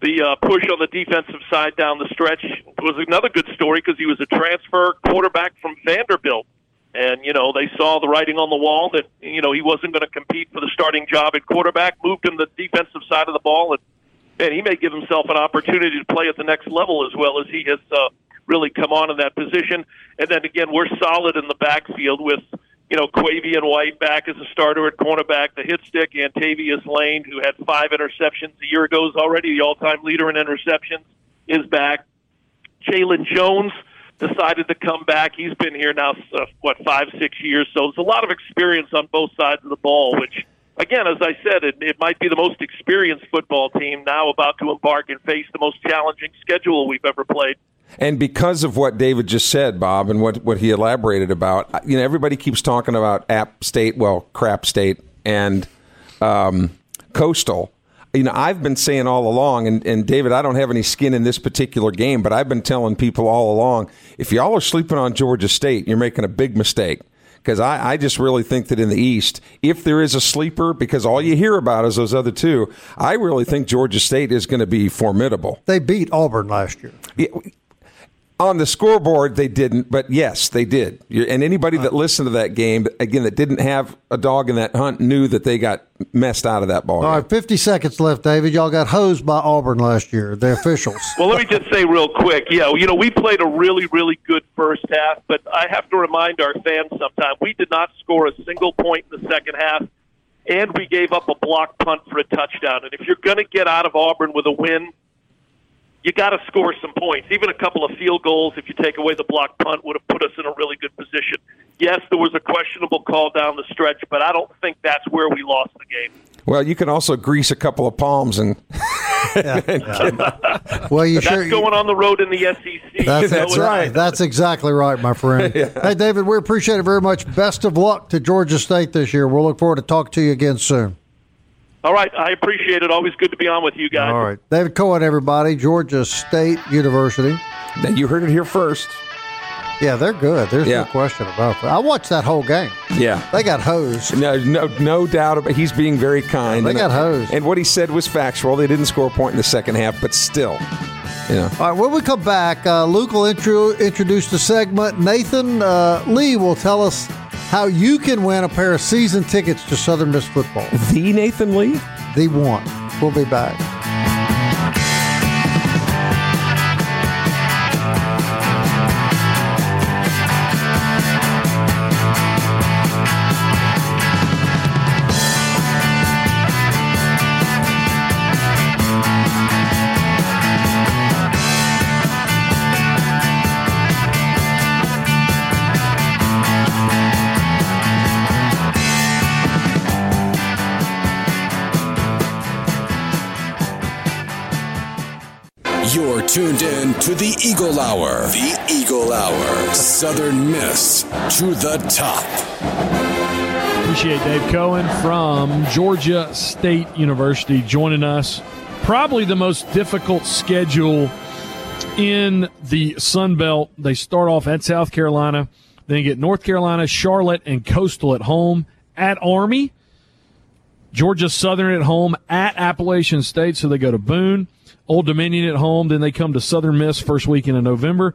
[0.00, 2.44] the uh, push on the defensive side down the stretch,
[2.78, 6.46] was another good story because he was a transfer quarterback from Vanderbilt.
[6.94, 9.92] And you know they saw the writing on the wall that you know he wasn't
[9.92, 11.98] going to compete for the starting job at quarterback.
[12.02, 13.82] Moved him to the defensive side of the ball, and
[14.40, 17.40] and he may give himself an opportunity to play at the next level as well
[17.40, 18.08] as he has uh,
[18.46, 19.84] really come on in that position.
[20.18, 22.40] And then again, we're solid in the backfield with
[22.90, 27.24] you know Quavian White back as a starter at cornerback, the hit stick Antavious Lane,
[27.24, 31.04] who had five interceptions a year ago, is already the all-time leader in interceptions,
[31.48, 32.06] is back.
[32.88, 33.72] Jalen Jones
[34.18, 35.32] decided to come back.
[35.36, 38.88] He's been here now, uh, what five, six years, so there's a lot of experience
[38.92, 40.44] on both sides of the ball, which
[40.76, 44.58] again, as I said, it, it might be the most experienced football team now about
[44.58, 47.56] to embark and face the most challenging schedule we've ever played.
[47.98, 51.96] And because of what David just said, Bob, and what, what he elaborated about, you
[51.96, 55.68] know, everybody keeps talking about App State, well, Crap State, and
[56.20, 56.70] um,
[57.12, 57.72] Coastal.
[58.12, 61.14] You know, I've been saying all along, and, and David, I don't have any skin
[61.14, 64.98] in this particular game, but I've been telling people all along if y'all are sleeping
[64.98, 67.00] on Georgia State, you're making a big mistake
[67.44, 70.72] because I, I, just really think that in the East, if there is a sleeper,
[70.72, 74.46] because all you hear about is those other two, I really think Georgia State is
[74.46, 75.60] going to be formidable.
[75.66, 76.92] They beat Auburn last year.
[78.40, 81.02] Yeah, on the scoreboard, they didn't, but yes, they did.
[81.10, 84.74] And anybody that listened to that game, again, that didn't have a dog in that
[84.74, 87.04] hunt, knew that they got messed out of that ball.
[87.04, 88.52] All right, 50 seconds left, David.
[88.52, 91.00] Y'all got hosed by Auburn last year, the officials.
[91.18, 92.46] well, let me just say real quick.
[92.50, 95.96] Yeah, you know, we played a really, really good first half, but I have to
[95.96, 99.86] remind our fans sometime we did not score a single point in the second half,
[100.46, 102.84] and we gave up a block punt for a touchdown.
[102.84, 104.92] And if you're going to get out of Auburn with a win,
[106.04, 107.28] you got to score some points.
[107.30, 110.06] Even a couple of field goals, if you take away the block punt, would have
[110.06, 111.38] put us in a really good position.
[111.78, 115.28] Yes, there was a questionable call down the stretch, but I don't think that's where
[115.30, 116.12] we lost the game.
[116.46, 118.56] Well, you can also grease a couple of palms and.
[119.36, 120.86] yeah, yeah.
[120.90, 123.06] well, you that's sure going on the road in the SEC.
[123.06, 123.88] That's, that's right.
[123.88, 125.52] That's exactly right, my friend.
[125.56, 125.70] yeah.
[125.80, 127.32] Hey, David, we appreciate it very much.
[127.34, 129.26] Best of luck to Georgia State this year.
[129.26, 130.98] We'll look forward to talking to you again soon.
[131.84, 132.90] All right, I appreciate it.
[132.90, 134.10] Always good to be on with you guys.
[134.10, 137.38] All right, David Cohen, everybody, Georgia State University.
[137.82, 138.88] Now You heard it here first.
[139.82, 140.48] Yeah, they're good.
[140.48, 140.84] There's yeah.
[140.84, 141.70] no question about that.
[141.70, 142.70] I watched that whole game.
[142.94, 144.16] Yeah, they got hosed.
[144.16, 145.52] No, no, no doubt about.
[145.52, 146.64] He's being very kind.
[146.64, 148.56] They got hosed, and what he said was factual.
[148.56, 150.56] They didn't score a point in the second half, but still.
[151.28, 151.50] You know.
[151.58, 155.00] All right, when we come back, uh, Luke will intro, introduce the segment.
[155.00, 157.08] Nathan uh, Lee will tell us
[157.50, 160.68] how you can win a pair of season tickets to Southern Miss football.
[160.92, 161.80] The Nathan Lee?
[162.14, 162.64] the one.
[163.00, 163.58] We'll be back.
[196.34, 198.22] Tuned in to the Eagle Hour.
[198.26, 199.72] The Eagle Hour.
[199.72, 201.02] Southern Miss
[201.38, 202.24] to the top.
[203.84, 208.42] Appreciate Dave Cohen from Georgia State University joining us.
[208.82, 211.08] Probably the most difficult schedule
[211.96, 213.70] in the Sun Belt.
[213.78, 215.48] They start off at South Carolina,
[215.86, 218.66] then get North Carolina, Charlotte, and Coastal at home,
[218.96, 219.70] at Army,
[220.92, 224.48] Georgia Southern at home, at Appalachian State, so they go to Boone,
[224.86, 228.14] Old Dominion at home, then they come to Southern Miss first weekend in November.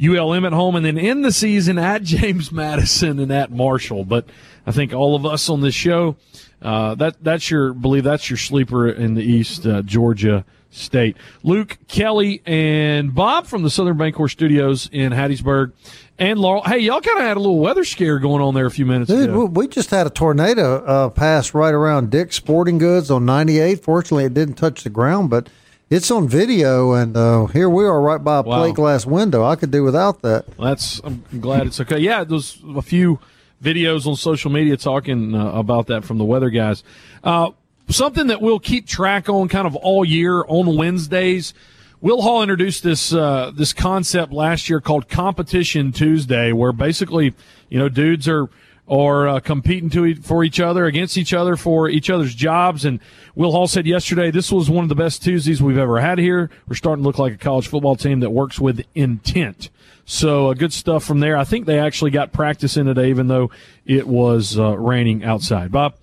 [0.00, 4.04] ULM at home, and then end the season at James Madison and at Marshall.
[4.04, 4.26] But
[4.66, 6.16] I think all of us on this show,
[6.62, 11.16] uh, that that's your believe that's your sleeper in the East, uh, Georgia State.
[11.42, 15.72] Luke Kelly and Bob from the Southern Bancorp Studios in Hattiesburg,
[16.18, 16.62] and Laurel.
[16.62, 19.10] Hey, y'all kind of had a little weather scare going on there a few minutes
[19.10, 19.46] Dude, ago.
[19.46, 23.82] we just had a tornado uh, pass right around Dick's Sporting Goods on 98.
[23.82, 25.48] Fortunately, it didn't touch the ground, but
[25.90, 28.58] it's on video, and uh, here we are right by a Wow.
[28.62, 29.44] plate glass window.
[29.44, 30.44] I could do without that.
[30.58, 31.98] Well, that's I'm glad it's okay.
[31.98, 33.18] Yeah, there's a few
[33.62, 36.82] videos on social media talking uh, about that from the weather guys.
[37.24, 37.50] Uh,
[37.88, 41.54] something that we'll keep track on kind of all year on Wednesdays.
[42.00, 47.34] Will Hall introduced this uh, this concept last year called Competition Tuesday, where basically
[47.70, 48.48] you know dudes are
[48.88, 52.84] or uh, competing to for each other against each other for each other's jobs.
[52.84, 53.00] And
[53.34, 56.50] Will Hall said yesterday this was one of the best Tuesdays we've ever had here.
[56.66, 59.70] We're starting to look like a college football team that works with intent.
[60.06, 61.36] So uh, good stuff from there.
[61.36, 63.50] I think they actually got practice in today, even though
[63.84, 65.70] it was uh, raining outside.
[65.70, 65.94] Bob.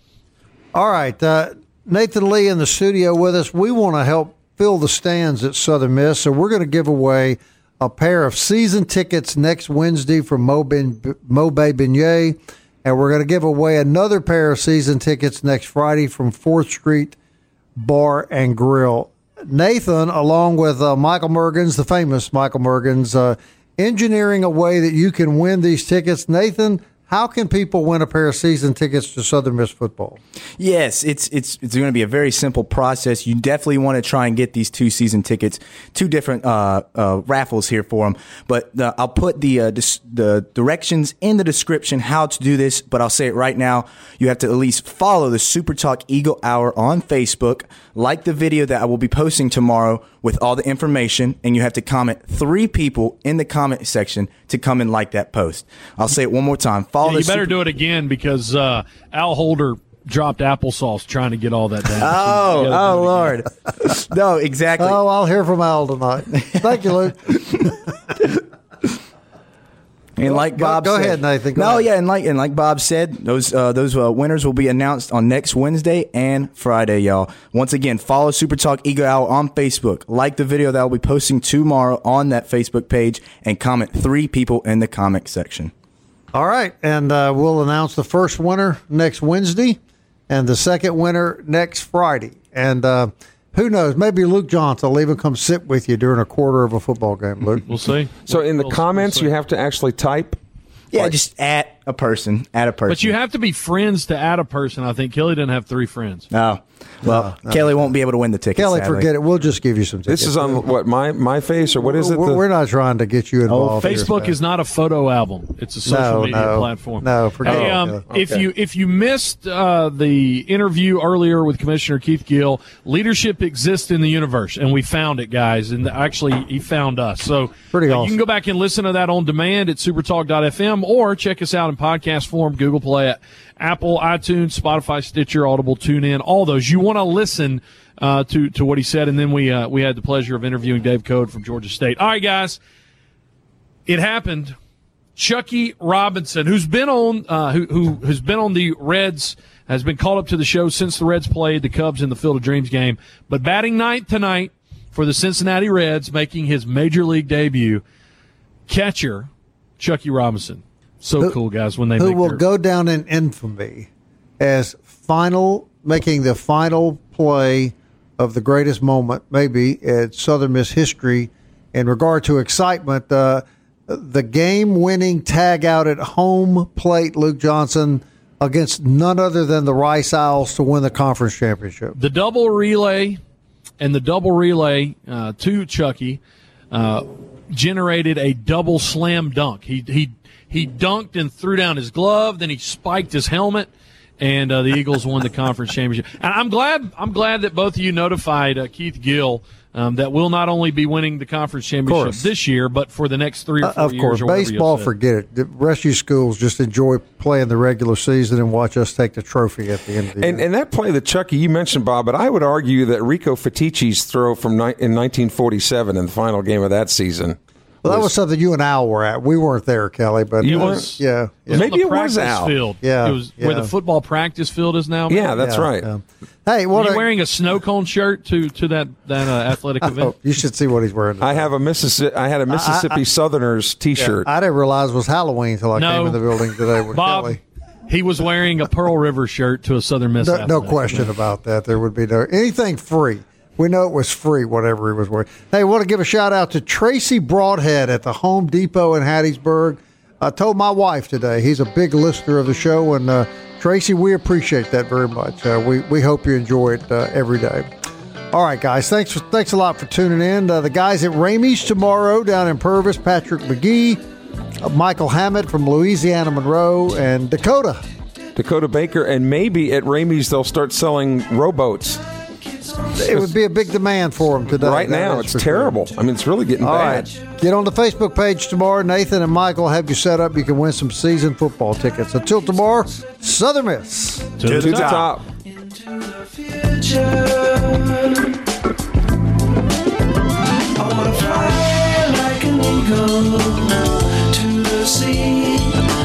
[0.75, 1.55] All right, uh,
[1.85, 3.53] Nathan Lee in the studio with us.
[3.53, 6.87] We want to help fill the stands at Southern Miss, so we're going to give
[6.87, 7.39] away
[7.81, 12.39] a pair of season tickets next Wednesday from Mo, ben, Mo Bay Beignet,
[12.85, 16.69] and we're going to give away another pair of season tickets next Friday from Fourth
[16.69, 17.15] Street
[17.75, 19.11] Bar and Grill.
[19.43, 23.35] Nathan, along with uh, Michael Mergens, the famous Michael Mergens, uh,
[23.77, 26.29] engineering a way that you can win these tickets.
[26.29, 30.17] Nathan, how can people win a pair of season tickets to Southern Miss football?
[30.57, 33.27] Yes, it's it's it's going to be a very simple process.
[33.27, 35.59] You definitely want to try and get these two season tickets,
[35.93, 38.21] two different uh, uh, raffles here for them.
[38.47, 42.57] But uh, I'll put the uh, dis- the directions in the description how to do
[42.57, 42.81] this.
[42.81, 43.85] But I'll say it right now.
[44.17, 48.33] You have to at least follow the Super Talk Eagle Hour on Facebook, like the
[48.33, 51.81] video that I will be posting tomorrow with all the information, and you have to
[51.83, 55.67] comment three people in the comment section to come and like that post.
[55.99, 56.85] I'll say it one more time.
[56.85, 61.29] Follow Yeah, you better Super- do it again because uh, Al Holder dropped applesauce trying
[61.29, 62.01] to get all that down.
[62.03, 63.43] Oh, You gotta do oh Lord.
[64.15, 64.87] no, exactly.
[64.89, 66.21] Oh, I'll hear from Al tonight.
[66.23, 67.15] Thank you, Luke.
[70.17, 71.53] And like Bob go said, ahead, Nathan.
[71.55, 71.85] Go no, ahead.
[71.85, 75.11] yeah, and like and like Bob said, those uh, those uh, winners will be announced
[75.11, 77.29] on next Wednesday and Friday, y'all.
[77.53, 80.03] Once again, follow Super Talk Eagle Hour on Facebook.
[80.07, 84.27] Like the video that I'll be posting tomorrow on that Facebook page, and comment three
[84.27, 85.71] people in the comment section.
[86.33, 89.79] All right, and uh, we'll announce the first winner next Wednesday,
[90.29, 92.31] and the second winner next Friday.
[92.53, 93.11] And uh,
[93.55, 93.95] who knows?
[93.95, 97.15] Maybe Luke Johnson will even come sit with you during a quarter of a football
[97.15, 97.63] game, Luke.
[97.67, 98.07] We'll see.
[98.25, 99.25] So in the We'll- we'll comments, see.
[99.25, 100.35] you have to actually type.
[100.91, 102.89] Yeah, Like- just at a person, add a person.
[102.91, 104.83] But you have to be friends to add a person.
[104.83, 106.27] I think Kelly didn't have three friends.
[106.33, 106.59] Oh,
[107.03, 108.57] well, Kelly won't be able to win the ticket.
[108.57, 108.95] Kelly, sadly.
[108.97, 109.21] forget it.
[109.23, 110.21] We'll just give you some tickets.
[110.21, 112.17] This is on what my my face or what is it?
[112.19, 113.85] We're, The- we're not trying to get you involved.
[113.85, 116.57] here, Facebook is not a photo album; it's a social No, media no.
[116.59, 117.03] platform.
[117.03, 117.71] No, forget Hey, it.
[117.71, 118.21] um, Okay.
[118.21, 123.89] if you if you missed uh, the interview earlier with Commissioner Keith Gill, leadership exists
[123.91, 125.71] in the universe, and we found it, guys.
[125.71, 127.21] And actually, he found us.
[127.21, 128.03] So Pretty uh, awesome.
[128.05, 131.53] You can go back and listen to that on demand at supertalk.fm or check us
[131.53, 133.13] out in podcast form, Google Play,
[133.57, 136.69] Apple, iTunes, Spotify, Stitcher, Audible, TuneIn, all those.
[136.69, 137.61] You want to listen
[137.97, 140.43] uh, to to what he said, and then we uh, we had the pleasure of
[140.43, 141.97] interviewing Dave Cohen from Georgia State.
[141.97, 142.59] All right, guys,
[143.85, 144.55] it happened.
[145.15, 149.95] Chuckie Robinson, who's been on uh, who who has been on the Reds, has been
[149.95, 152.43] called up to the show since the Reds played the Cubs in the Field of
[152.43, 152.97] Dreams game.
[153.29, 154.51] But batting ninth tonight
[154.91, 157.81] for the Cincinnati Reds, making his major league debut,
[158.67, 159.29] catcher
[159.77, 160.63] Chuckie Robinson.
[160.99, 161.77] So Who- cool, guys!
[161.77, 163.89] When they who will their, go down in infamy
[164.39, 167.73] as final making the final play
[168.17, 171.29] of the greatest moment, maybe, in Southern Miss history
[171.73, 173.11] in regard to excitement.
[173.11, 173.41] Uh,
[173.87, 178.03] the game winning tag out at home plate, Luke Johnson,
[178.41, 181.93] against none other than the Rice Owls to win the conference championship.
[181.95, 183.19] The double relay
[183.79, 186.19] and the double relay uh, to Chuckie
[186.71, 187.03] uh,
[187.51, 189.63] generated a double slam dunk.
[189.63, 190.11] He, he,
[190.55, 193.67] he dunked and threw down his glove, then he spiked his helmet
[194.21, 196.05] and uh, the Eagles won the conference championship.
[196.21, 199.43] And I'm glad I'm glad that both of you notified uh, Keith Gill
[199.73, 203.17] um, that we'll not only be winning the conference championship this year, but for the
[203.17, 204.21] next three or four uh, of years.
[204.21, 205.35] Of course, baseball, forget it.
[205.35, 209.69] The rescue schools just enjoy playing the regular season and watch us take the trophy
[209.71, 210.45] at the end of the and, year.
[210.45, 214.05] And that play that Chuckie you mentioned, Bob, but I would argue that Rico Fatici's
[214.05, 217.37] throw from ni- in 1947 in the final game of that season
[217.85, 219.21] well, that was something you and Al were at.
[219.21, 220.99] We weren't there, Kelly, but you weren't.
[220.99, 221.57] Yeah, yeah.
[221.57, 222.47] maybe it was Al.
[222.47, 222.77] Field.
[222.81, 223.47] Yeah, it was yeah.
[223.47, 225.09] where the football practice field is now.
[225.09, 225.83] Yeah, that's yeah, right.
[225.83, 225.99] Yeah.
[226.45, 229.51] Hey, what Were you a, wearing a snow cone shirt to to that that uh,
[229.51, 230.15] athletic event?
[230.15, 231.21] Oh, you should see what he's wearing.
[231.21, 232.15] I have a Mississippi.
[232.15, 234.27] I had a Mississippi I, I, Southerners T-shirt.
[234.27, 236.95] I didn't realize it was Halloween until I no, came in the building today with
[236.97, 237.41] Bob, Kelly.
[237.89, 240.27] He was wearing a Pearl River shirt to a Southern Miss.
[240.27, 241.65] No, no question about that.
[241.65, 243.21] There would be no anything free.
[243.57, 245.27] We know it was free, whatever he was wearing.
[245.51, 249.03] Hey, want to give a shout out to Tracy Broadhead at the Home Depot in
[249.03, 249.77] Hattiesburg.
[250.21, 253.25] I told my wife today he's a big listener of the show, and uh,
[253.59, 255.45] Tracy, we appreciate that very much.
[255.45, 257.65] Uh, we we hope you enjoy it uh, every day.
[258.33, 260.49] All right, guys, thanks for, thanks a lot for tuning in.
[260.49, 263.97] Uh, the guys at Ramey's tomorrow down in Purvis, Patrick McGee,
[264.61, 267.81] uh, Michael Hammett from Louisiana Monroe, and Dakota.
[268.35, 271.97] Dakota Baker, and maybe at Ramey's they'll start selling rowboats.
[272.73, 274.67] It would be a big demand for them today.
[274.67, 275.85] Right now, it's terrible.
[275.85, 275.99] Sure.
[275.99, 277.09] I mean, it's really getting All bad.
[277.09, 277.41] Right.
[277.41, 278.81] Get on the Facebook page tomorrow.
[278.81, 280.35] Nathan and Michael have you set up.
[280.35, 282.15] You can win some season football tickets.
[282.15, 282.85] Until tomorrow,
[283.19, 284.17] Southern Miss.
[284.17, 285.25] To, to the, the top.
[285.25, 285.35] top.
[294.33, 296.04] to the sea.